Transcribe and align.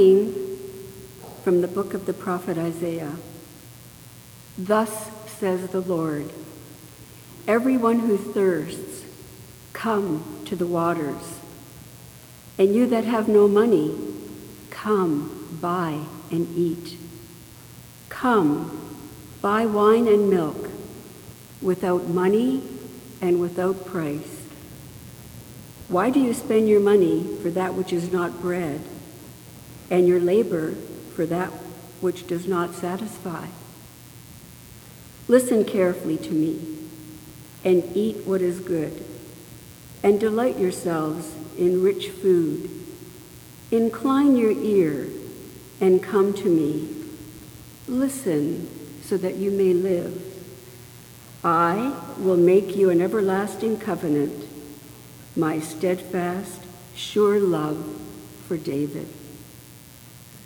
reading 0.00 0.32
from 1.44 1.60
the 1.60 1.68
book 1.68 1.92
of 1.92 2.06
the 2.06 2.12
prophet 2.14 2.56
Isaiah. 2.56 3.16
Thus 4.56 5.10
says 5.26 5.68
the 5.68 5.82
Lord 5.82 6.30
Everyone 7.46 7.98
who 7.98 8.16
thirsts, 8.16 9.04
come 9.74 10.42
to 10.46 10.56
the 10.56 10.66
waters. 10.66 11.40
And 12.58 12.74
you 12.74 12.86
that 12.86 13.04
have 13.04 13.28
no 13.28 13.46
money, 13.46 13.94
come, 14.70 15.58
buy 15.60 16.00
and 16.30 16.48
eat. 16.56 16.96
Come, 18.08 18.96
buy 19.42 19.66
wine 19.66 20.06
and 20.08 20.30
milk 20.30 20.70
without 21.60 22.06
money 22.06 22.62
and 23.20 23.38
without 23.38 23.84
price. 23.84 24.46
Why 25.88 26.08
do 26.08 26.20
you 26.20 26.32
spend 26.32 26.70
your 26.70 26.80
money 26.80 27.22
for 27.42 27.50
that 27.50 27.74
which 27.74 27.92
is 27.92 28.10
not 28.10 28.40
bread, 28.40 28.80
and 29.90 30.06
your 30.06 30.20
labor 30.20 30.72
for 31.14 31.26
that 31.26 31.50
which 32.00 32.26
does 32.26 32.46
not 32.46 32.74
satisfy? 32.74 33.46
Listen 35.28 35.64
carefully 35.64 36.16
to 36.16 36.32
me, 36.32 36.78
and 37.64 37.84
eat 37.94 38.16
what 38.26 38.40
is 38.40 38.60
good, 38.60 39.04
and 40.02 40.18
delight 40.18 40.58
yourselves 40.58 41.34
in 41.58 41.82
rich 41.82 42.08
food. 42.08 42.70
Incline 43.70 44.36
your 44.36 44.52
ear 44.52 45.08
and 45.80 46.02
come 46.02 46.32
to 46.34 46.48
me. 46.48 46.88
Listen 47.86 48.68
so 49.02 49.16
that 49.16 49.36
you 49.36 49.50
may 49.50 49.72
live. 49.72 50.26
I 51.44 51.96
will 52.18 52.36
make 52.36 52.76
you 52.76 52.90
an 52.90 53.00
everlasting 53.00 53.78
covenant, 53.78 54.46
my 55.36 55.60
steadfast, 55.60 56.60
sure 56.94 57.38
love 57.38 58.00
for 58.46 58.56
David. 58.56 59.08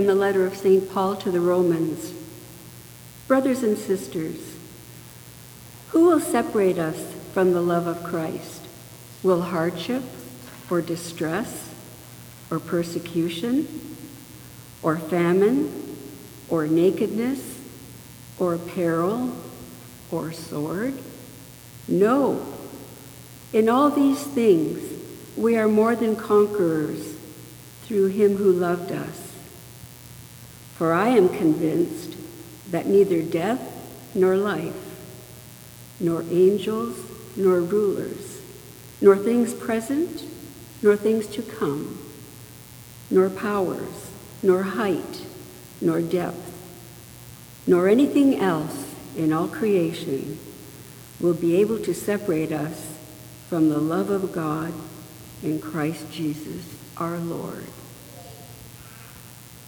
From 0.00 0.06
the 0.06 0.14
letter 0.14 0.46
of 0.46 0.56
St. 0.56 0.90
Paul 0.90 1.14
to 1.16 1.30
the 1.30 1.42
Romans. 1.42 2.14
Brothers 3.28 3.62
and 3.62 3.76
sisters, 3.76 4.56
who 5.90 6.06
will 6.06 6.20
separate 6.20 6.78
us 6.78 7.14
from 7.34 7.52
the 7.52 7.60
love 7.60 7.86
of 7.86 8.02
Christ? 8.02 8.62
Will 9.22 9.42
hardship 9.42 10.02
or 10.70 10.80
distress 10.80 11.74
or 12.50 12.58
persecution 12.58 13.68
or 14.82 14.96
famine 14.96 15.70
or 16.48 16.66
nakedness 16.66 17.60
or 18.38 18.56
peril 18.56 19.36
or 20.10 20.32
sword? 20.32 20.94
No. 21.86 22.46
In 23.52 23.68
all 23.68 23.90
these 23.90 24.22
things, 24.22 24.80
we 25.36 25.58
are 25.58 25.68
more 25.68 25.94
than 25.94 26.16
conquerors 26.16 27.16
through 27.82 28.06
him 28.06 28.38
who 28.38 28.50
loved 28.50 28.92
us. 28.92 29.29
For 30.80 30.94
I 30.94 31.08
am 31.08 31.28
convinced 31.28 32.16
that 32.70 32.86
neither 32.86 33.20
death 33.20 33.60
nor 34.14 34.38
life, 34.38 34.72
nor 36.00 36.24
angels 36.30 36.96
nor 37.36 37.60
rulers, 37.60 38.40
nor 38.98 39.14
things 39.14 39.52
present, 39.52 40.24
nor 40.80 40.96
things 40.96 41.26
to 41.26 41.42
come, 41.42 41.98
nor 43.10 43.28
powers, 43.28 44.10
nor 44.42 44.62
height, 44.62 45.26
nor 45.82 46.00
depth, 46.00 46.50
nor 47.66 47.86
anything 47.86 48.40
else 48.40 48.94
in 49.14 49.34
all 49.34 49.48
creation 49.48 50.38
will 51.20 51.34
be 51.34 51.56
able 51.56 51.78
to 51.80 51.92
separate 51.92 52.52
us 52.52 52.96
from 53.50 53.68
the 53.68 53.76
love 53.76 54.08
of 54.08 54.32
God 54.32 54.72
in 55.42 55.60
Christ 55.60 56.10
Jesus 56.10 56.74
our 56.96 57.18
Lord 57.18 57.66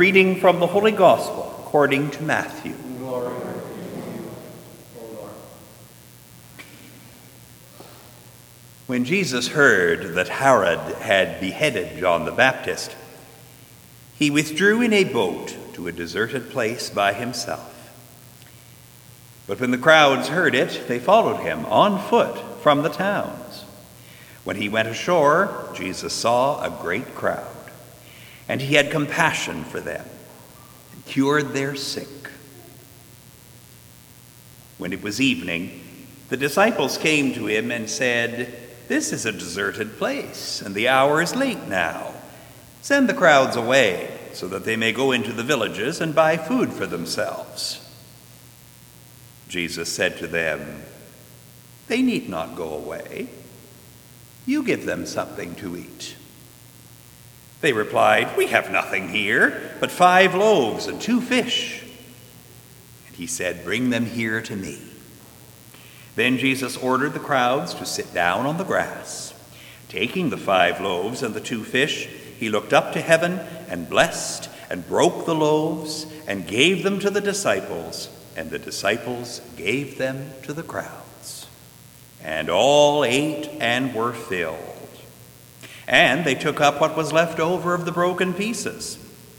Reading 0.00 0.40
from 0.40 0.60
the 0.60 0.66
Holy 0.66 0.92
Gospel 0.92 1.54
according 1.58 2.10
to 2.10 2.22
Matthew. 2.22 2.72
When 8.86 9.04
Jesus 9.04 9.48
heard 9.48 10.14
that 10.14 10.28
Herod 10.28 10.78
had 11.02 11.38
beheaded 11.38 11.98
John 11.98 12.24
the 12.24 12.32
Baptist, 12.32 12.96
he 14.18 14.30
withdrew 14.30 14.80
in 14.80 14.94
a 14.94 15.04
boat 15.04 15.54
to 15.74 15.86
a 15.86 15.92
deserted 15.92 16.48
place 16.48 16.88
by 16.88 17.12
himself. 17.12 17.92
But 19.46 19.60
when 19.60 19.70
the 19.70 19.76
crowds 19.76 20.28
heard 20.28 20.54
it, 20.54 20.88
they 20.88 20.98
followed 20.98 21.42
him 21.42 21.66
on 21.66 22.08
foot 22.08 22.38
from 22.62 22.82
the 22.82 22.88
towns. 22.88 23.66
When 24.44 24.56
he 24.56 24.70
went 24.70 24.88
ashore, 24.88 25.70
Jesus 25.74 26.14
saw 26.14 26.62
a 26.62 26.70
great 26.70 27.14
crowd, 27.14 27.46
and 28.50 28.60
he 28.60 28.74
had 28.74 28.90
compassion 28.90 29.62
for 29.62 29.78
them 29.78 30.04
and 30.92 31.06
cured 31.06 31.52
their 31.52 31.76
sick. 31.76 32.08
When 34.76 34.92
it 34.92 35.04
was 35.04 35.20
evening, 35.20 35.80
the 36.30 36.36
disciples 36.36 36.98
came 36.98 37.32
to 37.34 37.46
him 37.46 37.70
and 37.70 37.88
said, 37.88 38.52
This 38.88 39.12
is 39.12 39.24
a 39.24 39.30
deserted 39.30 39.98
place, 39.98 40.62
and 40.62 40.74
the 40.74 40.88
hour 40.88 41.22
is 41.22 41.36
late 41.36 41.68
now. 41.68 42.12
Send 42.82 43.08
the 43.08 43.14
crowds 43.14 43.54
away 43.54 44.18
so 44.32 44.48
that 44.48 44.64
they 44.64 44.74
may 44.74 44.90
go 44.90 45.12
into 45.12 45.32
the 45.32 45.44
villages 45.44 46.00
and 46.00 46.12
buy 46.12 46.36
food 46.36 46.72
for 46.72 46.86
themselves. 46.86 47.88
Jesus 49.48 49.92
said 49.92 50.18
to 50.18 50.26
them, 50.26 50.82
They 51.86 52.02
need 52.02 52.28
not 52.28 52.56
go 52.56 52.74
away. 52.74 53.28
You 54.44 54.64
give 54.64 54.86
them 54.86 55.06
something 55.06 55.54
to 55.54 55.76
eat. 55.76 56.16
They 57.60 57.72
replied, 57.72 58.36
We 58.36 58.46
have 58.48 58.70
nothing 58.70 59.08
here 59.08 59.70
but 59.80 59.90
five 59.90 60.34
loaves 60.34 60.86
and 60.86 61.00
two 61.00 61.20
fish. 61.20 61.82
And 63.06 63.16
he 63.16 63.26
said, 63.26 63.64
Bring 63.64 63.90
them 63.90 64.06
here 64.06 64.40
to 64.40 64.56
me. 64.56 64.80
Then 66.16 66.38
Jesus 66.38 66.76
ordered 66.76 67.14
the 67.14 67.20
crowds 67.20 67.74
to 67.74 67.86
sit 67.86 68.12
down 68.12 68.46
on 68.46 68.58
the 68.58 68.64
grass. 68.64 69.34
Taking 69.88 70.30
the 70.30 70.36
five 70.36 70.80
loaves 70.80 71.22
and 71.22 71.34
the 71.34 71.40
two 71.40 71.64
fish, 71.64 72.06
he 72.38 72.48
looked 72.48 72.72
up 72.72 72.92
to 72.92 73.00
heaven 73.00 73.40
and 73.68 73.88
blessed 73.88 74.48
and 74.70 74.86
broke 74.86 75.26
the 75.26 75.34
loaves 75.34 76.06
and 76.26 76.46
gave 76.46 76.82
them 76.82 77.00
to 77.00 77.10
the 77.10 77.20
disciples 77.20 78.08
and 78.36 78.50
the 78.50 78.58
disciples 78.58 79.42
gave 79.56 79.98
them 79.98 80.30
to 80.42 80.52
the 80.52 80.62
crowds. 80.62 81.46
And 82.22 82.48
all 82.48 83.04
ate 83.04 83.48
and 83.60 83.94
were 83.94 84.12
filled. 84.12 84.69
And 85.90 86.24
they 86.24 86.36
took 86.36 86.60
up 86.60 86.80
what 86.80 86.96
was 86.96 87.12
left 87.12 87.40
over 87.40 87.74
of 87.74 87.84
the 87.84 87.90
broken 87.90 88.32
pieces, 88.32 88.96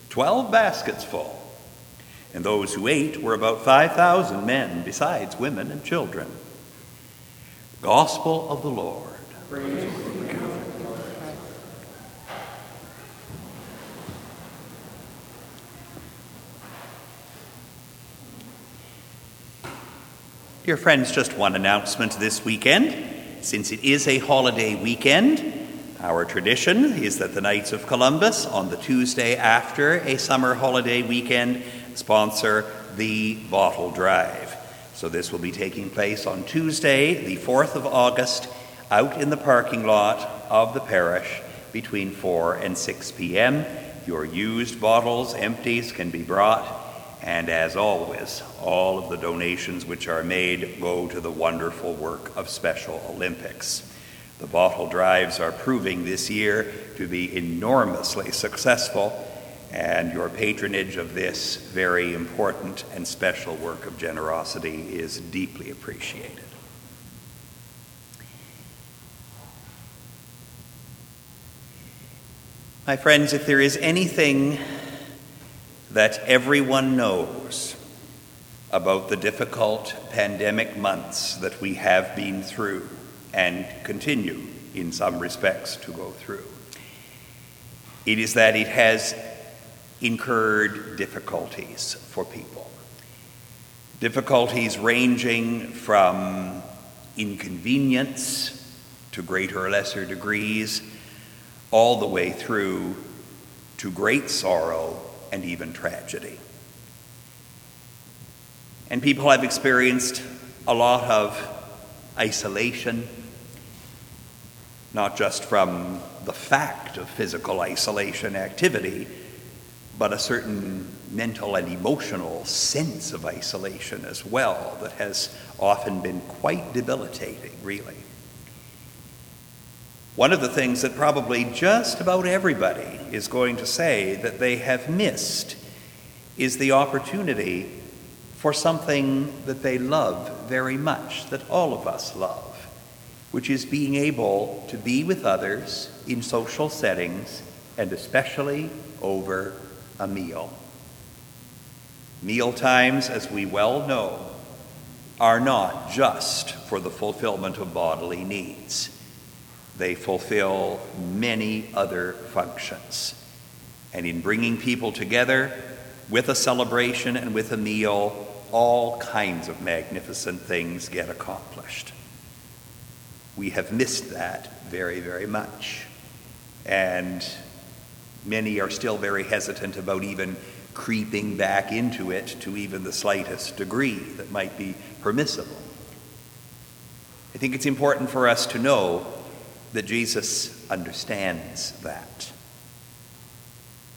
twelve 0.09 0.51
baskets 0.51 1.05
full. 1.05 1.41
And 2.33 2.43
those 2.43 2.73
who 2.73 2.87
ate 2.87 3.21
were 3.21 3.33
about 3.33 3.63
5,000 3.63 4.45
men, 4.45 4.83
besides 4.83 5.39
women 5.39 5.71
and 5.71 5.83
children. 5.83 6.27
Gospel 7.81 8.49
of 8.49 8.61
the 8.61 8.69
Lord. 8.69 9.09
Praise 9.49 9.91
Dear 20.63 20.77
friends, 20.77 21.11
just 21.11 21.35
one 21.37 21.55
announcement 21.55 22.13
this 22.19 22.45
weekend. 22.45 23.43
Since 23.43 23.71
it 23.71 23.83
is 23.83 24.07
a 24.07 24.19
holiday 24.19 24.75
weekend, 24.75 25.60
our 26.01 26.25
tradition 26.25 26.85
is 26.93 27.19
that 27.19 27.33
the 27.33 27.41
Knights 27.41 27.73
of 27.73 27.87
Columbus, 27.87 28.45
on 28.45 28.69
the 28.69 28.77
Tuesday 28.77 29.35
after 29.35 29.99
a 29.99 30.17
summer 30.17 30.55
holiday 30.55 31.01
weekend, 31.01 31.63
sponsor 31.95 32.65
the 32.95 33.35
bottle 33.49 33.91
drive. 33.91 34.55
So 34.93 35.09
this 35.09 35.31
will 35.31 35.39
be 35.39 35.51
taking 35.51 35.89
place 35.89 36.25
on 36.25 36.43
Tuesday, 36.43 37.25
the 37.25 37.37
4th 37.37 37.75
of 37.75 37.85
August, 37.85 38.47
out 38.89 39.21
in 39.21 39.29
the 39.29 39.37
parking 39.37 39.85
lot 39.85 40.19
of 40.49 40.73
the 40.73 40.79
parish 40.79 41.41
between 41.71 42.11
4 42.11 42.55
and 42.55 42.77
6 42.77 43.11
p.m. 43.11 43.65
Your 44.07 44.25
used 44.25 44.81
bottles, 44.81 45.33
empties, 45.35 45.91
can 45.91 46.09
be 46.09 46.23
brought 46.23 46.81
and 47.23 47.49
as 47.49 47.75
always, 47.75 48.41
all 48.59 48.97
of 48.97 49.09
the 49.09 49.17
donations 49.17 49.85
which 49.85 50.07
are 50.07 50.23
made 50.23 50.81
go 50.81 51.07
to 51.07 51.21
the 51.21 51.29
wonderful 51.29 51.93
work 51.93 52.35
of 52.35 52.49
Special 52.49 52.99
Olympics. 53.09 53.90
The 54.41 54.47
bottle 54.47 54.87
drives 54.87 55.39
are 55.39 55.51
proving 55.51 56.03
this 56.03 56.27
year 56.27 56.73
to 56.97 57.07
be 57.07 57.37
enormously 57.37 58.31
successful, 58.31 59.13
and 59.71 60.11
your 60.11 60.29
patronage 60.29 60.97
of 60.97 61.13
this 61.13 61.57
very 61.57 62.15
important 62.15 62.83
and 62.95 63.07
special 63.07 63.55
work 63.55 63.85
of 63.85 63.99
generosity 63.99 64.95
is 64.95 65.19
deeply 65.19 65.69
appreciated. 65.69 66.43
My 72.87 72.97
friends, 72.97 73.33
if 73.33 73.45
there 73.45 73.61
is 73.61 73.77
anything 73.77 74.57
that 75.91 76.17
everyone 76.25 76.97
knows 76.97 77.75
about 78.71 79.09
the 79.09 79.17
difficult 79.17 79.93
pandemic 80.09 80.75
months 80.77 81.35
that 81.35 81.61
we 81.61 81.75
have 81.75 82.15
been 82.15 82.41
through 82.41 82.89
and 83.33 83.65
continue, 83.83 84.41
in 84.73 84.91
some 84.91 85.19
respects, 85.19 85.75
to 85.77 85.91
go 85.91 86.11
through. 86.11 86.43
It 88.05 88.19
is 88.19 88.33
that 88.33 88.55
it 88.55 88.67
has 88.67 89.15
incurred 90.01 90.97
difficulties 90.97 91.93
for 91.93 92.25
people. 92.25 92.69
Difficulties 93.99 94.77
ranging 94.77 95.67
from 95.67 96.63
inconvenience 97.17 98.57
to 99.11 99.21
greater 99.21 99.65
or 99.65 99.69
lesser 99.69 100.05
degrees, 100.05 100.81
all 101.69 101.99
the 101.99 102.07
way 102.07 102.31
through 102.31 102.95
to 103.77 103.91
great 103.91 104.29
sorrow 104.29 104.99
and 105.31 105.43
even 105.45 105.73
tragedy. 105.73 106.37
And 108.89 109.01
people 109.01 109.29
have 109.29 109.43
experienced 109.43 110.21
a 110.67 110.73
lot 110.73 111.03
of 111.05 111.57
isolation, 112.17 113.07
not 114.93 115.15
just 115.15 115.45
from 115.45 115.99
the 116.25 116.33
fact 116.33 116.97
of 116.97 117.09
physical 117.09 117.61
isolation 117.61 118.35
activity, 118.35 119.07
but 119.97 120.13
a 120.13 120.19
certain 120.19 120.87
mental 121.11 121.55
and 121.55 121.71
emotional 121.71 122.43
sense 122.45 123.13
of 123.13 123.25
isolation 123.25 124.05
as 124.05 124.25
well 124.25 124.77
that 124.81 124.93
has 124.93 125.35
often 125.59 126.01
been 126.01 126.21
quite 126.21 126.73
debilitating, 126.73 127.51
really. 127.63 127.95
One 130.15 130.33
of 130.33 130.41
the 130.41 130.49
things 130.49 130.81
that 130.81 130.95
probably 130.95 131.45
just 131.45 132.01
about 132.01 132.25
everybody 132.25 132.99
is 133.11 133.27
going 133.27 133.57
to 133.57 133.65
say 133.65 134.15
that 134.15 134.39
they 134.39 134.57
have 134.57 134.89
missed 134.89 135.55
is 136.37 136.57
the 136.57 136.73
opportunity 136.73 137.69
for 138.35 138.51
something 138.51 139.31
that 139.45 139.63
they 139.63 139.77
love 139.77 140.47
very 140.49 140.77
much, 140.77 141.29
that 141.29 141.49
all 141.49 141.73
of 141.73 141.87
us 141.87 142.15
love, 142.15 142.50
which 143.31 143.49
is 143.49 143.65
being 143.65 143.95
able 143.95 144.65
to 144.69 144.77
be 144.77 145.03
with 145.03 145.25
others 145.25 145.89
in 146.07 146.21
social 146.21 146.69
settings 146.69 147.41
and 147.77 147.91
especially 147.93 148.69
over 149.01 149.53
a 149.99 150.07
meal. 150.07 150.53
Meal 152.21 152.53
times, 152.53 153.09
as 153.09 153.31
we 153.31 153.45
well 153.45 153.87
know, 153.87 154.27
are 155.19 155.39
not 155.39 155.91
just 155.91 156.51
for 156.51 156.79
the 156.79 156.89
fulfillment 156.89 157.57
of 157.57 157.73
bodily 157.73 158.23
needs. 158.23 158.89
They 159.77 159.95
fulfill 159.95 160.79
many 160.99 161.69
other 161.73 162.13
functions. 162.13 163.15
And 163.93 164.05
in 164.05 164.21
bringing 164.21 164.57
people 164.57 164.91
together 164.91 165.51
with 166.09 166.29
a 166.29 166.35
celebration 166.35 167.15
and 167.15 167.33
with 167.33 167.51
a 167.51 167.57
meal, 167.57 168.27
all 168.51 168.99
kinds 168.99 169.47
of 169.47 169.61
magnificent 169.61 170.41
things 170.41 170.89
get 170.89 171.09
accomplished. 171.09 171.93
We 173.37 173.51
have 173.51 173.71
missed 173.71 174.11
that 174.11 174.63
very, 174.63 174.99
very 174.99 175.25
much. 175.25 175.85
And 176.65 177.25
many 178.25 178.59
are 178.59 178.69
still 178.69 178.97
very 178.97 179.23
hesitant 179.23 179.77
about 179.77 180.03
even 180.03 180.35
creeping 180.73 181.37
back 181.37 181.71
into 181.71 182.11
it 182.11 182.27
to 182.41 182.55
even 182.55 182.83
the 182.83 182.93
slightest 182.93 183.57
degree 183.57 183.99
that 183.99 184.31
might 184.31 184.57
be 184.57 184.75
permissible. 185.01 185.57
I 187.33 187.37
think 187.37 187.55
it's 187.55 187.65
important 187.65 188.09
for 188.09 188.27
us 188.27 188.45
to 188.47 188.59
know 188.59 189.05
that 189.73 189.85
Jesus 189.85 190.69
understands 190.69 191.71
that. 191.81 192.31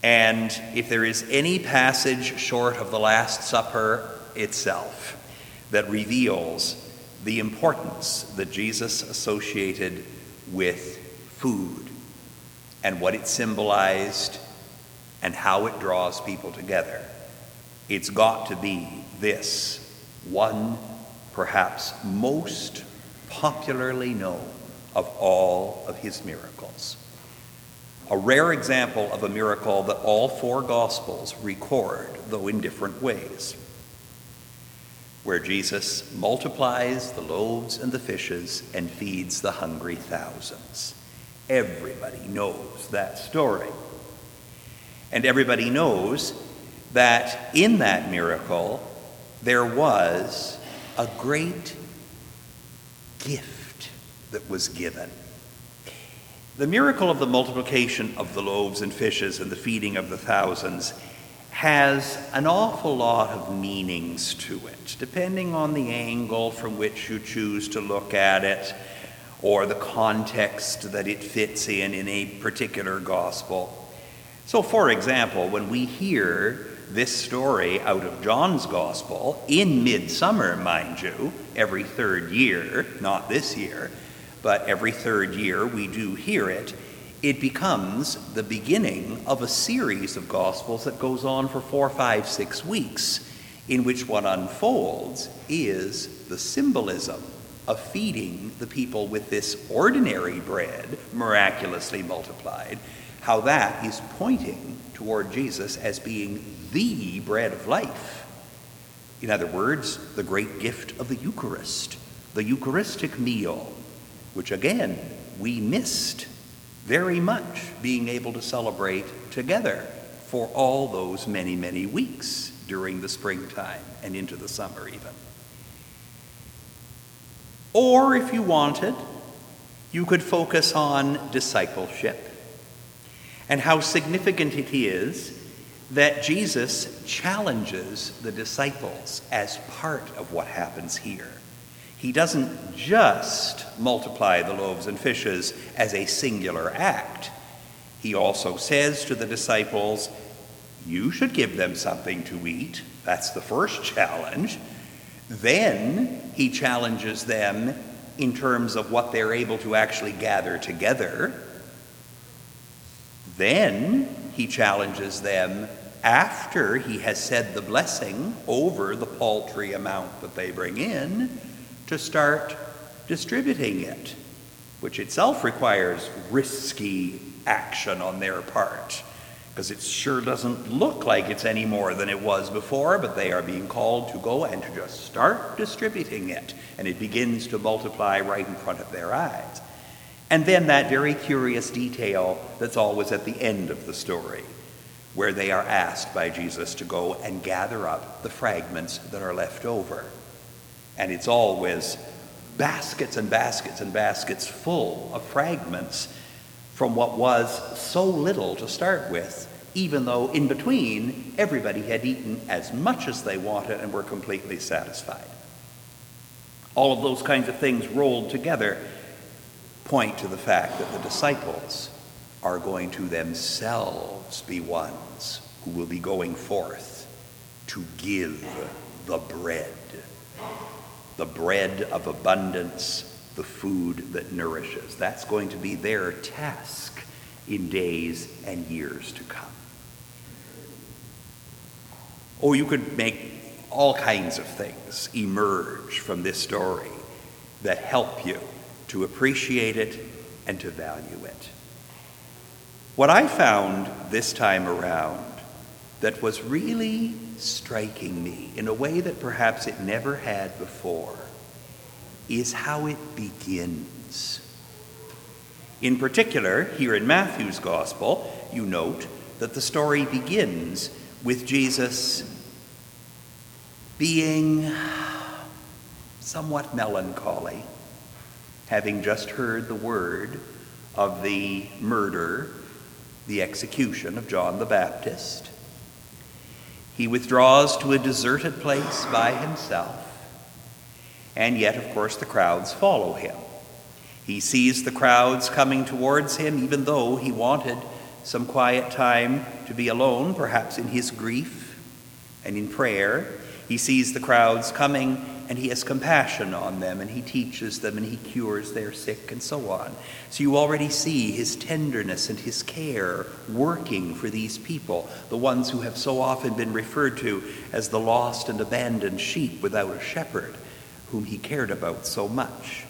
And 0.02 0.50
if 0.74 0.88
there 0.88 1.04
is 1.04 1.24
any 1.30 1.58
passage 1.58 2.38
short 2.38 2.76
of 2.76 2.90
the 2.90 2.98
Last 2.98 3.42
Supper 3.42 4.20
itself 4.34 5.16
that 5.70 5.88
reveals 5.88 6.83
the 7.24 7.40
importance 7.40 8.24
that 8.36 8.50
Jesus 8.50 9.02
associated 9.02 10.04
with 10.52 10.98
food 11.38 11.88
and 12.82 13.00
what 13.00 13.14
it 13.14 13.26
symbolized 13.26 14.38
and 15.22 15.34
how 15.34 15.66
it 15.66 15.80
draws 15.80 16.20
people 16.20 16.52
together. 16.52 17.02
It's 17.88 18.10
got 18.10 18.48
to 18.48 18.56
be 18.56 18.88
this 19.20 19.80
one, 20.28 20.76
perhaps 21.32 21.94
most 22.04 22.84
popularly 23.30 24.12
known 24.12 24.46
of 24.94 25.08
all 25.18 25.84
of 25.88 25.96
his 25.96 26.24
miracles. 26.24 26.96
A 28.10 28.18
rare 28.18 28.52
example 28.52 29.10
of 29.12 29.22
a 29.22 29.28
miracle 29.30 29.82
that 29.84 29.96
all 29.96 30.28
four 30.28 30.60
Gospels 30.60 31.34
record, 31.42 32.10
though 32.28 32.48
in 32.48 32.60
different 32.60 33.00
ways, 33.02 33.56
where 35.24 35.38
Jesus 35.38 36.14
multiplies 36.14 37.12
the 37.12 37.22
loaves 37.22 37.78
and 37.78 37.90
the 37.90 37.98
fishes 37.98 38.62
and 38.74 38.90
feeds 38.90 39.40
the 39.40 39.50
hungry 39.50 39.96
thousands. 39.96 40.94
Everybody 41.48 42.26
knows 42.28 42.88
that 42.90 43.18
story. 43.18 43.70
And 45.10 45.24
everybody 45.24 45.70
knows 45.70 46.34
that 46.92 47.54
in 47.54 47.78
that 47.78 48.10
miracle, 48.10 48.82
there 49.42 49.64
was 49.64 50.58
a 50.98 51.08
great 51.18 51.74
gift 53.18 53.90
that 54.30 54.48
was 54.48 54.68
given. 54.68 55.10
The 56.56 56.66
miracle 56.66 57.10
of 57.10 57.18
the 57.18 57.26
multiplication 57.26 58.14
of 58.16 58.34
the 58.34 58.42
loaves 58.42 58.80
and 58.80 58.92
fishes 58.92 59.40
and 59.40 59.50
the 59.50 59.56
feeding 59.56 59.96
of 59.96 60.08
the 60.08 60.18
thousands 60.18 60.92
has 61.54 62.18
an 62.32 62.48
awful 62.48 62.96
lot 62.96 63.30
of 63.30 63.56
meanings 63.56 64.34
to 64.34 64.56
it, 64.66 64.96
depending 64.98 65.54
on 65.54 65.72
the 65.72 65.88
angle 65.88 66.50
from 66.50 66.76
which 66.76 67.08
you 67.08 67.20
choose 67.20 67.68
to 67.68 67.80
look 67.80 68.12
at 68.12 68.42
it 68.42 68.74
or 69.40 69.64
the 69.64 69.74
context 69.76 70.90
that 70.90 71.06
it 71.06 71.22
fits 71.22 71.68
in 71.68 71.94
in 71.94 72.08
a 72.08 72.26
particular 72.26 72.98
gospel. 72.98 73.88
So, 74.46 74.62
for 74.62 74.90
example, 74.90 75.48
when 75.48 75.70
we 75.70 75.84
hear 75.84 76.66
this 76.90 77.14
story 77.16 77.80
out 77.82 78.02
of 78.02 78.20
John's 78.20 78.66
gospel 78.66 79.40
in 79.46 79.84
midsummer, 79.84 80.56
mind 80.56 81.00
you, 81.02 81.32
every 81.54 81.84
third 81.84 82.32
year, 82.32 82.84
not 83.00 83.28
this 83.28 83.56
year, 83.56 83.92
but 84.42 84.66
every 84.66 84.90
third 84.90 85.36
year 85.36 85.64
we 85.64 85.86
do 85.86 86.16
hear 86.16 86.50
it, 86.50 86.74
it 87.24 87.40
becomes 87.40 88.16
the 88.34 88.42
beginning 88.42 89.18
of 89.26 89.40
a 89.40 89.48
series 89.48 90.18
of 90.18 90.28
gospels 90.28 90.84
that 90.84 90.98
goes 90.98 91.24
on 91.24 91.48
for 91.48 91.58
four, 91.58 91.88
five, 91.88 92.28
six 92.28 92.62
weeks, 92.62 93.26
in 93.66 93.82
which 93.82 94.06
what 94.06 94.26
unfolds 94.26 95.30
is 95.48 96.28
the 96.28 96.36
symbolism 96.36 97.22
of 97.66 97.80
feeding 97.80 98.52
the 98.58 98.66
people 98.66 99.06
with 99.06 99.30
this 99.30 99.56
ordinary 99.70 100.38
bread, 100.40 100.98
miraculously 101.14 102.02
multiplied, 102.02 102.78
how 103.22 103.40
that 103.40 103.82
is 103.86 104.02
pointing 104.18 104.76
toward 104.92 105.32
Jesus 105.32 105.78
as 105.78 105.98
being 105.98 106.44
the 106.72 107.20
bread 107.20 107.54
of 107.54 107.66
life. 107.66 108.26
In 109.22 109.30
other 109.30 109.46
words, 109.46 110.14
the 110.14 110.22
great 110.22 110.58
gift 110.58 111.00
of 111.00 111.08
the 111.08 111.16
Eucharist, 111.16 111.96
the 112.34 112.44
Eucharistic 112.44 113.18
meal, 113.18 113.72
which 114.34 114.50
again 114.50 114.98
we 115.38 115.58
missed 115.58 116.26
very 116.84 117.20
much 117.20 117.62
being 117.82 118.08
able 118.08 118.32
to 118.34 118.42
celebrate 118.42 119.06
together 119.30 119.86
for 120.26 120.48
all 120.48 120.88
those 120.88 121.26
many, 121.26 121.56
many 121.56 121.86
weeks 121.86 122.50
during 122.68 123.00
the 123.00 123.08
springtime 123.08 123.80
and 124.02 124.14
into 124.14 124.36
the 124.36 124.48
summer, 124.48 124.88
even. 124.88 125.00
Or 127.72 128.14
if 128.14 128.32
you 128.32 128.42
wanted, 128.42 128.94
you 129.92 130.06
could 130.06 130.22
focus 130.22 130.72
on 130.72 131.30
discipleship 131.30 132.18
and 133.48 133.60
how 133.60 133.80
significant 133.80 134.54
it 134.54 134.74
is 134.74 135.40
that 135.90 136.22
Jesus 136.22 137.02
challenges 137.06 138.18
the 138.20 138.32
disciples 138.32 139.22
as 139.30 139.58
part 139.78 140.02
of 140.16 140.32
what 140.32 140.46
happens 140.46 140.96
here. 140.96 141.30
He 142.04 142.12
doesn't 142.12 142.76
just 142.76 143.64
multiply 143.78 144.42
the 144.42 144.52
loaves 144.52 144.88
and 144.88 145.00
fishes 145.00 145.54
as 145.74 145.94
a 145.94 146.04
singular 146.04 146.70
act. 146.70 147.30
He 148.02 148.14
also 148.14 148.58
says 148.58 149.06
to 149.06 149.14
the 149.14 149.24
disciples, 149.24 150.10
You 150.86 151.10
should 151.10 151.32
give 151.32 151.56
them 151.56 151.74
something 151.74 152.22
to 152.24 152.46
eat. 152.46 152.82
That's 153.06 153.30
the 153.30 153.40
first 153.40 153.84
challenge. 153.84 154.58
Then 155.30 156.30
he 156.34 156.50
challenges 156.50 157.24
them 157.24 157.74
in 158.18 158.36
terms 158.36 158.76
of 158.76 158.92
what 158.92 159.10
they're 159.10 159.32
able 159.32 159.56
to 159.60 159.74
actually 159.74 160.12
gather 160.12 160.58
together. 160.58 161.32
Then 163.38 164.14
he 164.34 164.46
challenges 164.46 165.22
them 165.22 165.70
after 166.02 166.76
he 166.76 166.98
has 166.98 167.18
said 167.18 167.54
the 167.54 167.62
blessing 167.62 168.36
over 168.46 168.94
the 168.94 169.06
paltry 169.06 169.72
amount 169.72 170.20
that 170.20 170.34
they 170.34 170.50
bring 170.50 170.76
in 170.76 171.40
to 171.86 171.98
start 171.98 172.56
distributing 173.06 173.82
it, 173.82 174.14
which 174.80 174.98
itself 174.98 175.44
requires 175.44 176.08
risky 176.30 177.20
action 177.46 178.00
on 178.00 178.20
their 178.20 178.42
part 178.42 179.02
because 179.54 179.70
it 179.70 179.80
sure 179.80 180.20
doesn't 180.20 180.72
look 180.72 181.04
like 181.04 181.30
it's 181.30 181.44
any 181.44 181.64
more 181.64 181.94
than 181.94 182.08
it 182.08 182.20
was 182.20 182.50
before, 182.50 182.98
but 182.98 183.14
they 183.14 183.30
are 183.30 183.40
being 183.40 183.68
called 183.68 184.10
to 184.10 184.18
go 184.18 184.44
and 184.44 184.60
to 184.60 184.74
just 184.74 185.04
start 185.04 185.56
distributing 185.56 186.30
it, 186.30 186.54
and 186.76 186.88
it 186.88 186.98
begins 186.98 187.46
to 187.46 187.56
multiply 187.56 188.18
right 188.18 188.48
in 188.48 188.54
front 188.56 188.80
of 188.80 188.90
their 188.90 189.14
eyes. 189.14 189.60
And 190.28 190.44
then 190.44 190.66
that 190.66 190.90
very 190.90 191.14
curious 191.14 191.70
detail 191.70 192.44
that's 192.58 192.76
always 192.76 193.12
at 193.12 193.24
the 193.24 193.40
end 193.40 193.70
of 193.70 193.86
the 193.86 193.94
story, 193.94 194.42
where 195.14 195.32
they 195.32 195.52
are 195.52 195.62
asked 195.62 196.12
by 196.12 196.30
Jesus 196.30 196.74
to 196.74 196.84
go 196.84 197.14
and 197.22 197.40
gather 197.40 197.86
up 197.86 198.24
the 198.24 198.30
fragments 198.30 198.98
that 198.98 199.22
are 199.22 199.34
left 199.34 199.64
over. 199.64 200.04
And 200.98 201.10
it's 201.10 201.28
always 201.28 201.96
baskets 202.56 203.16
and 203.16 203.28
baskets 203.28 203.80
and 203.80 203.92
baskets 203.92 204.46
full 204.46 205.10
of 205.12 205.22
fragments 205.22 206.08
from 206.74 206.94
what 206.94 207.18
was 207.18 207.78
so 207.78 208.04
little 208.04 208.56
to 208.56 208.68
start 208.68 209.10
with, 209.10 209.48
even 209.74 210.04
though 210.04 210.30
in 210.32 210.48
between 210.48 211.34
everybody 211.38 211.82
had 211.82 212.04
eaten 212.04 212.40
as 212.48 212.72
much 212.72 213.08
as 213.08 213.22
they 213.22 213.38
wanted 213.38 213.80
and 213.80 213.92
were 213.92 214.02
completely 214.02 214.58
satisfied. 214.58 215.24
All 216.74 216.92
of 216.92 217.02
those 217.02 217.22
kinds 217.22 217.48
of 217.48 217.58
things 217.58 217.86
rolled 217.88 218.30
together 218.30 218.78
point 219.84 220.18
to 220.18 220.28
the 220.28 220.36
fact 220.36 220.78
that 220.78 220.92
the 220.92 220.98
disciples 220.98 221.90
are 222.42 222.58
going 222.58 222.90
to 222.92 223.02
themselves 223.02 224.42
be 224.42 224.60
ones 224.60 225.40
who 225.64 225.70
will 225.70 225.86
be 225.86 225.98
going 225.98 226.34
forth 226.34 227.06
to 227.68 227.84
give 227.96 228.44
the 229.06 229.18
bread, 229.18 229.72
the 231.16 231.26
bread 231.26 231.82
of 231.82 232.06
abundance 232.06 233.10
the 233.36 233.44
food 233.44 234.12
that 234.12 234.32
nourishes. 234.32 234.96
That's 234.96 235.24
going 235.24 235.48
to 235.50 235.56
be 235.56 235.74
their 235.74 236.12
task 236.12 237.04
in 237.48 237.68
days 237.68 238.28
and 238.46 238.66
years 238.66 239.12
to 239.12 239.24
come. 239.24 239.44
Or 242.40 242.50
oh, 242.50 242.52
you 242.52 242.64
could 242.64 242.96
make 242.96 243.32
all 243.70 243.94
kinds 243.94 244.38
of 244.38 244.46
things 244.46 245.08
emerge 245.14 245.98
from 245.98 246.22
this 246.22 246.38
story 246.38 246.90
that 247.62 247.78
help 247.78 248.24
you 248.24 248.38
to 248.88 249.04
appreciate 249.04 249.76
it 249.76 249.98
and 250.46 250.60
to 250.60 250.70
value 250.70 251.24
it. 251.24 251.48
What 252.96 253.10
I 253.10 253.26
found 253.26 253.90
this 254.10 254.32
time 254.32 254.68
around 254.68 255.24
that 256.00 256.22
was 256.22 256.42
really 256.42 257.14
striking 257.40 258.22
me 258.22 258.50
in 258.56 258.68
a 258.68 258.74
way 258.74 259.00
that 259.00 259.20
perhaps 259.20 259.66
it 259.66 259.80
never 259.80 260.16
had 260.16 260.58
before 260.58 261.18
is 262.28 262.52
how 262.52 262.86
it 262.86 263.16
begins. 263.16 264.40
In 265.82 265.98
particular, 265.98 266.64
here 266.64 266.94
in 266.94 267.06
Matthew's 267.06 267.58
Gospel, 267.58 268.32
you 268.52 268.64
note 268.64 269.06
that 269.38 269.54
the 269.54 269.60
story 269.60 270.04
begins 270.04 270.90
with 271.22 271.46
Jesus 271.46 272.22
being 273.98 274.72
somewhat 276.20 276.74
melancholy, 276.74 277.62
having 278.66 279.02
just 279.02 279.30
heard 279.30 279.68
the 279.68 279.74
word 279.74 280.40
of 280.94 281.22
the 281.22 281.66
murder, 281.80 282.50
the 283.26 283.42
execution 283.42 284.16
of 284.16 284.28
John 284.28 284.58
the 284.58 284.64
Baptist. 284.64 285.50
He 286.96 287.06
withdraws 287.06 287.76
to 287.78 287.92
a 287.92 287.98
deserted 287.98 288.60
place 288.60 289.04
by 289.06 289.32
himself 289.32 290.04
and 291.36 291.58
yet, 291.58 291.76
of 291.76 291.92
course, 291.94 292.16
the 292.16 292.26
crowds 292.26 292.72
follow 292.72 293.14
him. 293.14 293.34
He 294.24 294.40
sees 294.40 294.84
the 294.84 294.92
crowds 294.92 295.48
coming 295.48 295.84
towards 295.84 296.36
him, 296.36 296.62
even 296.62 296.84
though 296.84 297.16
he 297.16 297.32
wanted 297.32 297.76
some 298.22 298.46
quiet 298.46 298.90
time 298.90 299.44
to 299.66 299.74
be 299.74 299.88
alone, 299.88 300.34
perhaps 300.34 300.78
in 300.78 300.88
his 300.88 301.10
grief 301.10 301.78
and 302.44 302.56
in 302.56 302.68
prayer. 302.68 303.26
He 303.68 303.76
sees 303.76 304.14
the 304.14 304.20
crowds 304.20 304.70
coming, 304.70 305.33
and 305.48 305.58
he 305.58 305.68
has 305.68 305.84
compassion 305.84 306.54
on 306.54 306.80
them 306.80 307.00
and 307.00 307.10
he 307.10 307.22
teaches 307.22 307.80
them 307.80 307.96
and 307.96 308.06
he 308.06 308.16
cures 308.16 308.72
their 308.72 308.92
sick 308.92 309.30
and 309.32 309.42
so 309.42 309.70
on. 309.70 309.94
So 310.30 310.42
you 310.42 310.56
already 310.56 310.88
see 310.88 311.32
his 311.32 311.56
tenderness 311.56 312.30
and 312.30 312.38
his 312.38 312.62
care 312.62 313.26
working 313.52 314.14
for 314.14 314.30
these 314.30 314.58
people, 314.58 315.08
the 315.28 315.36
ones 315.36 315.70
who 315.70 315.80
have 315.80 315.96
so 315.96 316.20
often 316.20 316.54
been 316.54 316.72
referred 316.72 317.18
to 317.18 317.42
as 317.72 317.88
the 317.88 318.00
lost 318.00 318.48
and 318.48 318.60
abandoned 318.60 319.20
sheep 319.20 319.62
without 319.62 319.94
a 319.94 320.00
shepherd, 320.00 320.54
whom 321.08 321.24
he 321.24 321.38
cared 321.38 321.70
about 321.70 322.06
so 322.06 322.28
much. 322.28 322.84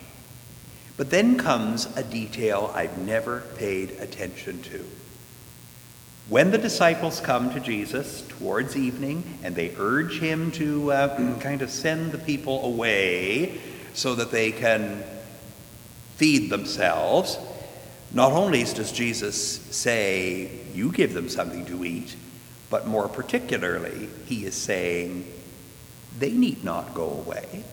But 0.96 1.10
then 1.10 1.36
comes 1.36 1.86
a 1.96 2.04
detail 2.04 2.70
I've 2.74 2.98
never 2.98 3.40
paid 3.56 3.90
attention 4.00 4.62
to. 4.62 4.84
When 6.28 6.50
the 6.50 6.58
disciples 6.58 7.20
come 7.20 7.52
to 7.52 7.60
Jesus 7.60 8.22
towards 8.22 8.76
evening 8.76 9.40
and 9.42 9.54
they 9.54 9.74
urge 9.76 10.18
him 10.20 10.50
to 10.52 10.90
uh, 10.90 11.38
kind 11.38 11.60
of 11.60 11.68
send 11.68 12.12
the 12.12 12.18
people 12.18 12.64
away 12.64 13.60
so 13.92 14.14
that 14.14 14.30
they 14.30 14.50
can 14.50 15.04
feed 16.16 16.48
themselves, 16.48 17.38
not 18.14 18.32
only 18.32 18.64
does 18.64 18.90
Jesus 18.90 19.36
say, 19.36 20.50
You 20.72 20.92
give 20.92 21.12
them 21.12 21.28
something 21.28 21.66
to 21.66 21.84
eat, 21.84 22.16
but 22.70 22.86
more 22.86 23.08
particularly, 23.08 24.08
he 24.24 24.46
is 24.46 24.54
saying, 24.54 25.30
They 26.18 26.32
need 26.32 26.64
not 26.64 26.94
go 26.94 27.10
away. 27.10 27.64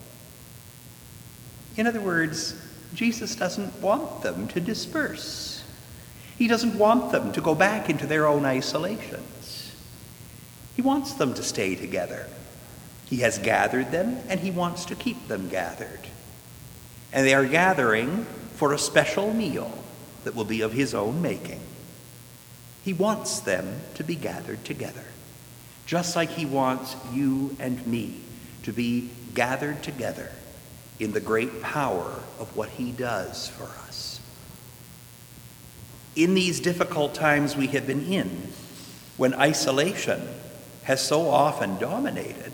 In 1.77 1.88
other 1.88 2.01
words, 2.01 2.53
Jesus 2.93 3.34
doesn't 3.34 3.81
want 3.81 4.24
them 4.24 4.50
to 4.50 4.60
disperse. 4.60 5.61
He 6.41 6.48
doesn't 6.48 6.79
want 6.79 7.12
them 7.12 7.31
to 7.33 7.39
go 7.39 7.53
back 7.53 7.88
into 7.88 8.07
their 8.07 8.25
own 8.25 8.45
isolations. 8.45 9.75
He 10.75 10.81
wants 10.81 11.13
them 11.13 11.36
to 11.36 11.43
stay 11.43 11.75
together. 11.75 12.25
He 13.05 13.17
has 13.17 13.38
gathered 13.38 13.91
them, 13.91 14.17
and 14.27 14.39
he 14.39 14.50
wants 14.50 14.86
to 14.86 14.95
keep 14.95 15.27
them 15.27 15.50
gathered. 15.50 16.00
And 17.13 17.27
they 17.27 17.36
are 17.36 17.45
gathering 17.45 18.25
for 18.56 18.73
a 18.73 18.80
special 18.80 19.32
meal 19.32 19.71
that 20.23 20.34
will 20.34 20.43
be 20.43 20.62
of 20.62 20.73
his 20.73 20.95
own 20.95 21.21
making. 21.21 21.62
He 22.84 22.93
wants 22.93 23.41
them 23.41 23.80
to 23.93 24.04
be 24.04 24.15
gathered 24.15 24.65
together, 24.65 25.06
just 25.86 26.15
like 26.15 26.30
he 26.30 26.47
wants 26.47 26.95
you 27.13 27.56
and 27.60 27.86
me 27.86 28.19
to 28.63 28.73
be 28.73 29.12
gathered 29.36 29.84
together 29.84 30.32
in 30.99 31.12
the 31.12 31.19
great 31.19 31.62
power 31.62 32.19
of 32.39 32.58
what 32.58 32.69
he 32.69 32.91
does 32.91 33.47
for 33.47 33.65
us 33.86 33.90
in 36.15 36.34
these 36.34 36.60
difficult 36.60 37.13
times 37.13 37.56
we 37.56 37.67
have 37.67 37.88
been 37.88 38.06
in, 38.12 38.50
when 39.17 39.34
isolation 39.34 40.28
has 40.84 41.06
so 41.06 41.30
often 41.30 41.78
dominated, 41.78 42.52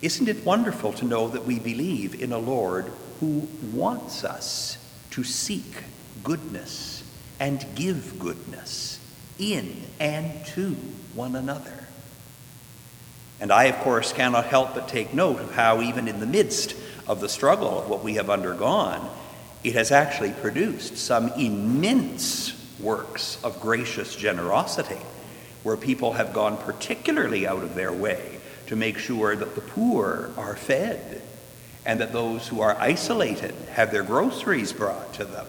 isn't 0.00 0.28
it 0.28 0.44
wonderful 0.44 0.92
to 0.94 1.04
know 1.04 1.28
that 1.28 1.44
we 1.44 1.58
believe 1.58 2.20
in 2.20 2.32
a 2.32 2.38
Lord 2.38 2.90
who 3.20 3.48
wants 3.72 4.24
us 4.24 4.78
to 5.10 5.22
seek 5.22 5.84
goodness 6.24 7.04
and 7.38 7.64
give 7.74 8.18
goodness 8.18 8.98
in 9.38 9.76
and 10.00 10.44
to 10.46 10.70
one 11.14 11.36
another? 11.36 11.86
And 13.40 13.52
I, 13.52 13.64
of 13.64 13.76
course, 13.80 14.12
cannot 14.12 14.46
help 14.46 14.74
but 14.74 14.88
take 14.88 15.14
note 15.14 15.40
of 15.40 15.54
how, 15.54 15.82
even 15.82 16.08
in 16.08 16.20
the 16.20 16.26
midst 16.26 16.74
of 17.06 17.20
the 17.20 17.28
struggle 17.28 17.78
of 17.78 17.88
what 17.88 18.02
we 18.02 18.14
have 18.14 18.30
undergone, 18.30 19.08
it 19.62 19.74
has 19.74 19.92
actually 19.92 20.32
produced 20.32 20.96
some 20.96 21.28
immense 21.34 22.61
works 22.80 23.42
of 23.44 23.60
gracious 23.60 24.16
generosity, 24.16 25.00
where 25.62 25.76
people 25.76 26.14
have 26.14 26.32
gone 26.32 26.56
particularly 26.56 27.46
out 27.46 27.62
of 27.62 27.74
their 27.74 27.92
way 27.92 28.40
to 28.66 28.76
make 28.76 28.98
sure 28.98 29.36
that 29.36 29.54
the 29.54 29.60
poor 29.60 30.30
are 30.36 30.56
fed 30.56 31.22
and 31.84 32.00
that 32.00 32.12
those 32.12 32.48
who 32.48 32.60
are 32.60 32.76
isolated 32.78 33.54
have 33.72 33.90
their 33.90 34.02
groceries 34.02 34.72
brought 34.72 35.12
to 35.14 35.24
them, 35.24 35.46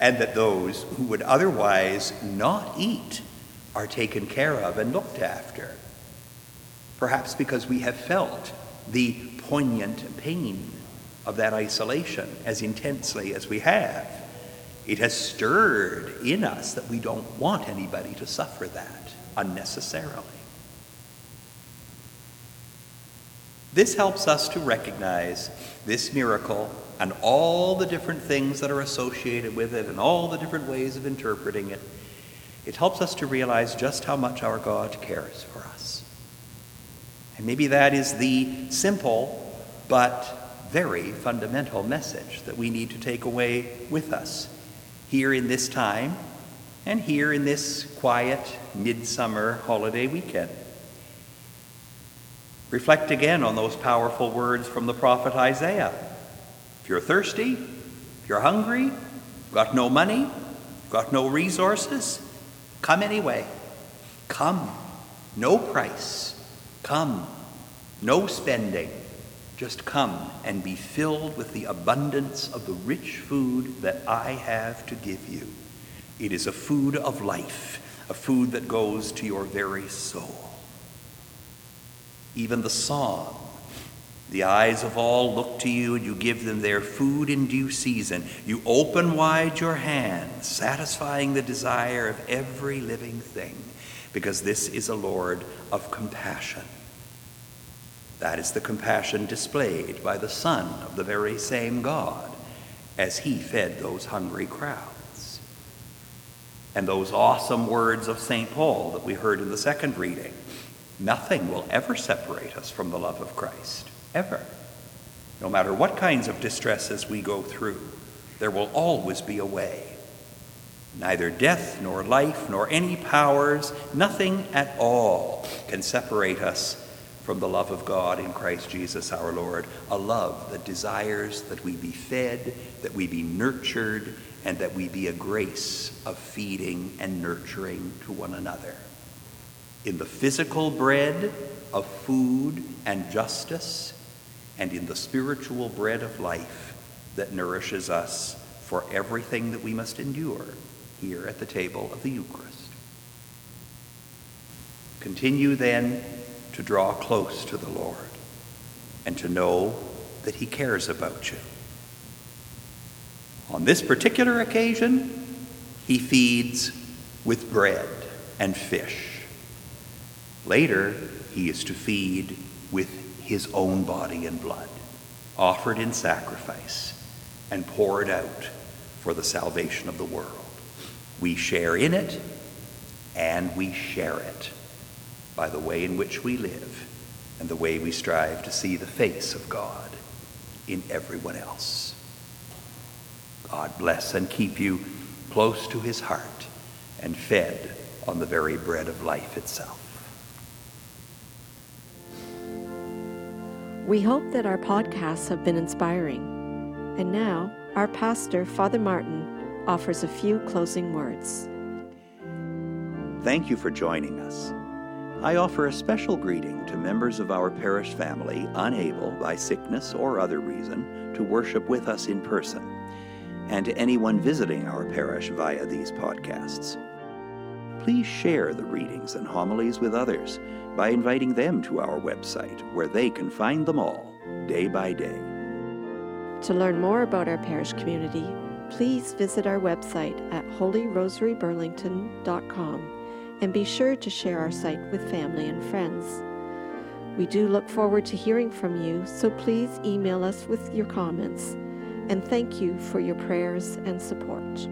and 0.00 0.18
that 0.18 0.34
those 0.34 0.84
who 0.96 1.04
would 1.04 1.22
otherwise 1.22 2.12
not 2.22 2.74
eat 2.78 3.20
are 3.74 3.86
taken 3.86 4.26
care 4.26 4.54
of 4.54 4.78
and 4.78 4.92
looked 4.92 5.18
after. 5.18 5.74
Perhaps 6.98 7.34
because 7.34 7.66
we 7.66 7.80
have 7.80 7.96
felt 7.96 8.52
the 8.88 9.14
poignant 9.38 10.16
pain 10.16 10.70
of 11.26 11.36
that 11.36 11.52
isolation 11.52 12.28
as 12.44 12.62
intensely 12.62 13.34
as 13.34 13.48
we 13.48 13.58
have. 13.60 14.23
It 14.86 14.98
has 14.98 15.14
stirred 15.14 16.20
in 16.24 16.44
us 16.44 16.74
that 16.74 16.88
we 16.88 16.98
don't 16.98 17.38
want 17.38 17.68
anybody 17.68 18.14
to 18.14 18.26
suffer 18.26 18.66
that 18.68 19.12
unnecessarily. 19.36 20.24
This 23.72 23.96
helps 23.96 24.28
us 24.28 24.48
to 24.50 24.60
recognize 24.60 25.50
this 25.84 26.12
miracle 26.12 26.70
and 27.00 27.12
all 27.22 27.74
the 27.74 27.86
different 27.86 28.22
things 28.22 28.60
that 28.60 28.70
are 28.70 28.80
associated 28.80 29.56
with 29.56 29.74
it 29.74 29.86
and 29.86 29.98
all 29.98 30.28
the 30.28 30.36
different 30.36 30.68
ways 30.68 30.96
of 30.96 31.06
interpreting 31.06 31.70
it. 31.70 31.80
It 32.66 32.76
helps 32.76 33.00
us 33.00 33.16
to 33.16 33.26
realize 33.26 33.74
just 33.74 34.04
how 34.04 34.16
much 34.16 34.42
our 34.42 34.58
God 34.58 35.00
cares 35.00 35.42
for 35.42 35.60
us. 35.60 36.04
And 37.36 37.46
maybe 37.46 37.66
that 37.68 37.94
is 37.94 38.14
the 38.14 38.70
simple 38.70 39.40
but 39.88 40.66
very 40.70 41.10
fundamental 41.10 41.82
message 41.82 42.42
that 42.42 42.56
we 42.56 42.70
need 42.70 42.90
to 42.90 42.98
take 42.98 43.24
away 43.24 43.76
with 43.90 44.12
us 44.12 44.48
here 45.14 45.32
in 45.32 45.46
this 45.46 45.68
time 45.68 46.16
and 46.86 47.00
here 47.00 47.32
in 47.32 47.44
this 47.44 47.84
quiet 48.00 48.58
midsummer 48.74 49.60
holiday 49.64 50.08
weekend. 50.08 50.50
Reflect 52.72 53.12
again 53.12 53.44
on 53.44 53.54
those 53.54 53.76
powerful 53.76 54.32
words 54.32 54.66
from 54.66 54.86
the 54.86 54.92
prophet 54.92 55.36
Isaiah. 55.36 55.92
If 56.82 56.88
you're 56.88 57.00
thirsty, 57.00 57.52
if 57.52 58.24
you're 58.28 58.40
hungry, 58.40 58.90
got 59.52 59.72
no 59.72 59.88
money, 59.88 60.28
got 60.90 61.12
no 61.12 61.28
resources, 61.28 62.20
come 62.82 63.00
anyway. 63.00 63.46
Come. 64.26 64.68
No 65.36 65.58
price. 65.58 66.34
Come. 66.82 67.24
No 68.02 68.26
spending. 68.26 68.90
Just 69.56 69.84
come 69.84 70.30
and 70.44 70.64
be 70.64 70.74
filled 70.74 71.36
with 71.36 71.52
the 71.52 71.64
abundance 71.64 72.52
of 72.52 72.66
the 72.66 72.72
rich 72.72 73.18
food 73.18 73.82
that 73.82 74.02
I 74.08 74.32
have 74.32 74.84
to 74.86 74.94
give 74.96 75.28
you. 75.28 75.46
It 76.18 76.32
is 76.32 76.46
a 76.46 76.52
food 76.52 76.96
of 76.96 77.22
life, 77.22 78.06
a 78.10 78.14
food 78.14 78.52
that 78.52 78.66
goes 78.66 79.12
to 79.12 79.26
your 79.26 79.44
very 79.44 79.88
soul. 79.88 80.50
Even 82.34 82.62
the 82.62 82.70
song, 82.70 83.36
the 84.30 84.42
eyes 84.42 84.82
of 84.82 84.96
all 84.96 85.34
look 85.34 85.60
to 85.60 85.70
you, 85.70 85.94
and 85.94 86.04
you 86.04 86.16
give 86.16 86.44
them 86.44 86.60
their 86.60 86.80
food 86.80 87.30
in 87.30 87.46
due 87.46 87.70
season. 87.70 88.24
You 88.44 88.60
open 88.66 89.14
wide 89.14 89.60
your 89.60 89.76
hands, 89.76 90.48
satisfying 90.48 91.34
the 91.34 91.42
desire 91.42 92.08
of 92.08 92.28
every 92.28 92.80
living 92.80 93.20
thing, 93.20 93.54
because 94.12 94.42
this 94.42 94.66
is 94.68 94.88
a 94.88 94.96
Lord 94.96 95.44
of 95.70 95.92
compassion. 95.92 96.64
That 98.24 98.38
is 98.38 98.52
the 98.52 98.60
compassion 98.62 99.26
displayed 99.26 100.02
by 100.02 100.16
the 100.16 100.30
Son 100.30 100.64
of 100.82 100.96
the 100.96 101.04
very 101.04 101.36
same 101.36 101.82
God 101.82 102.34
as 102.96 103.18
he 103.18 103.36
fed 103.36 103.78
those 103.78 104.06
hungry 104.06 104.46
crowds. 104.46 105.40
And 106.74 106.88
those 106.88 107.12
awesome 107.12 107.66
words 107.66 108.08
of 108.08 108.18
St. 108.18 108.50
Paul 108.50 108.92
that 108.92 109.04
we 109.04 109.12
heard 109.12 109.40
in 109.40 109.50
the 109.50 109.58
second 109.58 109.98
reading 109.98 110.32
nothing 110.98 111.52
will 111.52 111.66
ever 111.68 111.94
separate 111.94 112.56
us 112.56 112.70
from 112.70 112.90
the 112.90 112.98
love 112.98 113.20
of 113.20 113.36
Christ, 113.36 113.90
ever. 114.14 114.40
No 115.42 115.50
matter 115.50 115.74
what 115.74 115.98
kinds 115.98 116.26
of 116.26 116.40
distresses 116.40 117.06
we 117.06 117.20
go 117.20 117.42
through, 117.42 117.90
there 118.38 118.50
will 118.50 118.70
always 118.72 119.20
be 119.20 119.36
a 119.36 119.44
way. 119.44 119.82
Neither 120.98 121.28
death, 121.28 121.82
nor 121.82 122.02
life, 122.02 122.48
nor 122.48 122.70
any 122.70 122.96
powers, 122.96 123.74
nothing 123.92 124.46
at 124.54 124.74
all 124.78 125.46
can 125.68 125.82
separate 125.82 126.40
us 126.40 126.80
from 127.24 127.40
the 127.40 127.48
love 127.48 127.70
of 127.70 127.86
God 127.86 128.20
in 128.20 128.32
Christ 128.32 128.68
Jesus 128.68 129.10
our 129.10 129.32
Lord, 129.32 129.66
a 129.90 129.96
love 129.96 130.52
that 130.52 130.64
desires 130.64 131.42
that 131.42 131.64
we 131.64 131.74
be 131.74 131.90
fed, 131.90 132.54
that 132.82 132.94
we 132.94 133.06
be 133.06 133.22
nurtured, 133.22 134.14
and 134.44 134.58
that 134.58 134.74
we 134.74 134.88
be 134.88 135.06
a 135.06 135.12
grace 135.12 136.00
of 136.04 136.18
feeding 136.18 136.92
and 137.00 137.22
nurturing 137.22 137.92
to 138.04 138.12
one 138.12 138.34
another. 138.34 138.76
In 139.86 139.96
the 139.96 140.04
physical 140.04 140.70
bread 140.70 141.32
of 141.72 141.86
food 141.86 142.62
and 142.84 143.10
justice, 143.10 143.94
and 144.58 144.72
in 144.72 144.86
the 144.86 144.94
spiritual 144.94 145.70
bread 145.70 146.02
of 146.02 146.20
life 146.20 146.76
that 147.16 147.32
nourishes 147.32 147.88
us 147.88 148.34
for 148.62 148.84
everything 148.92 149.52
that 149.52 149.62
we 149.62 149.72
must 149.72 149.98
endure 149.98 150.46
here 151.00 151.26
at 151.26 151.38
the 151.38 151.46
table 151.46 151.90
of 151.92 152.02
the 152.02 152.10
Eucharist. 152.10 152.68
Continue 155.00 155.54
then 155.54 156.02
to 156.54 156.62
draw 156.62 156.92
close 156.94 157.44
to 157.44 157.56
the 157.56 157.68
Lord 157.68 157.96
and 159.04 159.18
to 159.18 159.28
know 159.28 159.74
that 160.22 160.36
He 160.36 160.46
cares 160.46 160.88
about 160.88 161.30
you. 161.30 161.38
On 163.50 163.64
this 163.64 163.82
particular 163.82 164.40
occasion, 164.40 165.36
He 165.86 165.98
feeds 165.98 166.72
with 167.24 167.52
bread 167.52 167.88
and 168.38 168.56
fish. 168.56 169.20
Later, 170.46 170.94
He 171.32 171.48
is 171.48 171.64
to 171.64 171.74
feed 171.74 172.36
with 172.70 173.22
His 173.22 173.52
own 173.52 173.84
body 173.84 174.26
and 174.26 174.40
blood. 174.40 174.68
offered 175.36 175.78
in 175.78 175.92
sacrifice 175.92 176.94
and 177.50 177.66
poured 177.66 178.08
out 178.08 178.48
for 179.00 179.12
the 179.12 179.24
salvation 179.24 179.88
of 179.88 179.98
the 179.98 180.04
world. 180.04 180.30
We 181.20 181.34
share 181.34 181.76
in 181.76 181.92
it 181.92 182.20
and 183.16 183.54
we 183.56 183.72
share 183.72 184.20
it 184.20 184.50
by 185.36 185.48
the 185.48 185.58
way 185.58 185.84
in 185.84 185.96
which 185.96 186.22
we 186.22 186.36
live 186.36 186.86
and 187.40 187.48
the 187.48 187.56
way 187.56 187.78
we 187.78 187.90
strive 187.90 188.42
to 188.44 188.50
see 188.50 188.76
the 188.76 188.86
face 188.86 189.34
of 189.34 189.48
God 189.48 189.90
in 190.68 190.82
everyone 190.90 191.36
else. 191.36 191.94
God 193.50 193.76
bless 193.78 194.14
and 194.14 194.28
keep 194.30 194.58
you 194.58 194.80
close 195.30 195.66
to 195.68 195.80
his 195.80 196.00
heart 196.00 196.46
and 197.02 197.16
fed 197.16 197.76
on 198.06 198.18
the 198.18 198.26
very 198.26 198.56
bread 198.56 198.88
of 198.88 199.02
life 199.02 199.36
itself. 199.36 199.80
We 203.86 204.00
hope 204.00 204.30
that 204.32 204.46
our 204.46 204.56
podcasts 204.56 205.28
have 205.28 205.44
been 205.44 205.56
inspiring. 205.56 206.22
And 206.98 207.12
now, 207.12 207.54
our 207.76 207.88
pastor, 207.88 208.46
Father 208.46 208.78
Martin, 208.78 209.62
offers 209.66 210.04
a 210.04 210.08
few 210.08 210.38
closing 210.40 210.94
words. 210.94 211.48
Thank 213.24 213.50
you 213.50 213.56
for 213.56 213.70
joining 213.70 214.20
us. 214.20 214.52
I 215.22 215.36
offer 215.36 215.66
a 215.66 215.72
special 215.72 216.16
greeting 216.16 216.66
to 216.66 216.76
members 216.76 217.20
of 217.20 217.30
our 217.30 217.50
parish 217.50 217.94
family 217.94 218.46
unable, 218.54 219.12
by 219.12 219.36
sickness 219.36 219.94
or 219.94 220.20
other 220.20 220.40
reason, 220.40 221.14
to 221.14 221.22
worship 221.22 221.66
with 221.68 221.88
us 221.88 222.08
in 222.08 222.20
person, 222.20 222.62
and 223.48 223.64
to 223.64 223.74
anyone 223.78 224.20
visiting 224.20 224.68
our 224.68 224.84
parish 224.84 225.30
via 225.30 225.64
these 225.64 225.90
podcasts. 225.92 226.76
Please 227.82 228.06
share 228.06 228.52
the 228.52 228.64
readings 228.64 229.14
and 229.14 229.26
homilies 229.26 229.80
with 229.80 229.94
others 229.94 230.38
by 230.76 230.88
inviting 230.88 231.32
them 231.34 231.62
to 231.62 231.80
our 231.80 231.98
website 232.00 232.60
where 232.74 232.88
they 232.88 233.08
can 233.08 233.30
find 233.30 233.64
them 233.64 233.78
all 233.78 234.12
day 234.46 234.68
by 234.68 234.92
day. 234.92 235.18
To 236.42 236.52
learn 236.52 236.78
more 236.80 237.02
about 237.02 237.28
our 237.28 237.38
parish 237.38 237.72
community, 237.74 238.26
please 238.70 239.14
visit 239.14 239.46
our 239.46 239.60
website 239.60 240.20
at 240.32 240.44
holyrosaryburlington.com 240.58 242.93
and 243.40 243.52
be 243.52 243.64
sure 243.64 243.96
to 243.96 244.10
share 244.10 244.38
our 244.38 244.50
site 244.50 244.80
with 244.90 245.10
family 245.10 245.48
and 245.48 245.62
friends. 245.64 246.22
We 247.18 247.26
do 247.26 247.48
look 247.48 247.68
forward 247.68 248.04
to 248.06 248.16
hearing 248.16 248.50
from 248.50 248.82
you, 248.82 249.04
so 249.06 249.30
please 249.30 249.80
email 249.84 250.24
us 250.24 250.46
with 250.46 250.74
your 250.74 250.86
comments. 250.86 251.56
And 252.08 252.24
thank 252.24 252.60
you 252.60 252.78
for 252.78 253.00
your 253.00 253.14
prayers 253.14 253.76
and 253.84 254.00
support. 254.00 254.68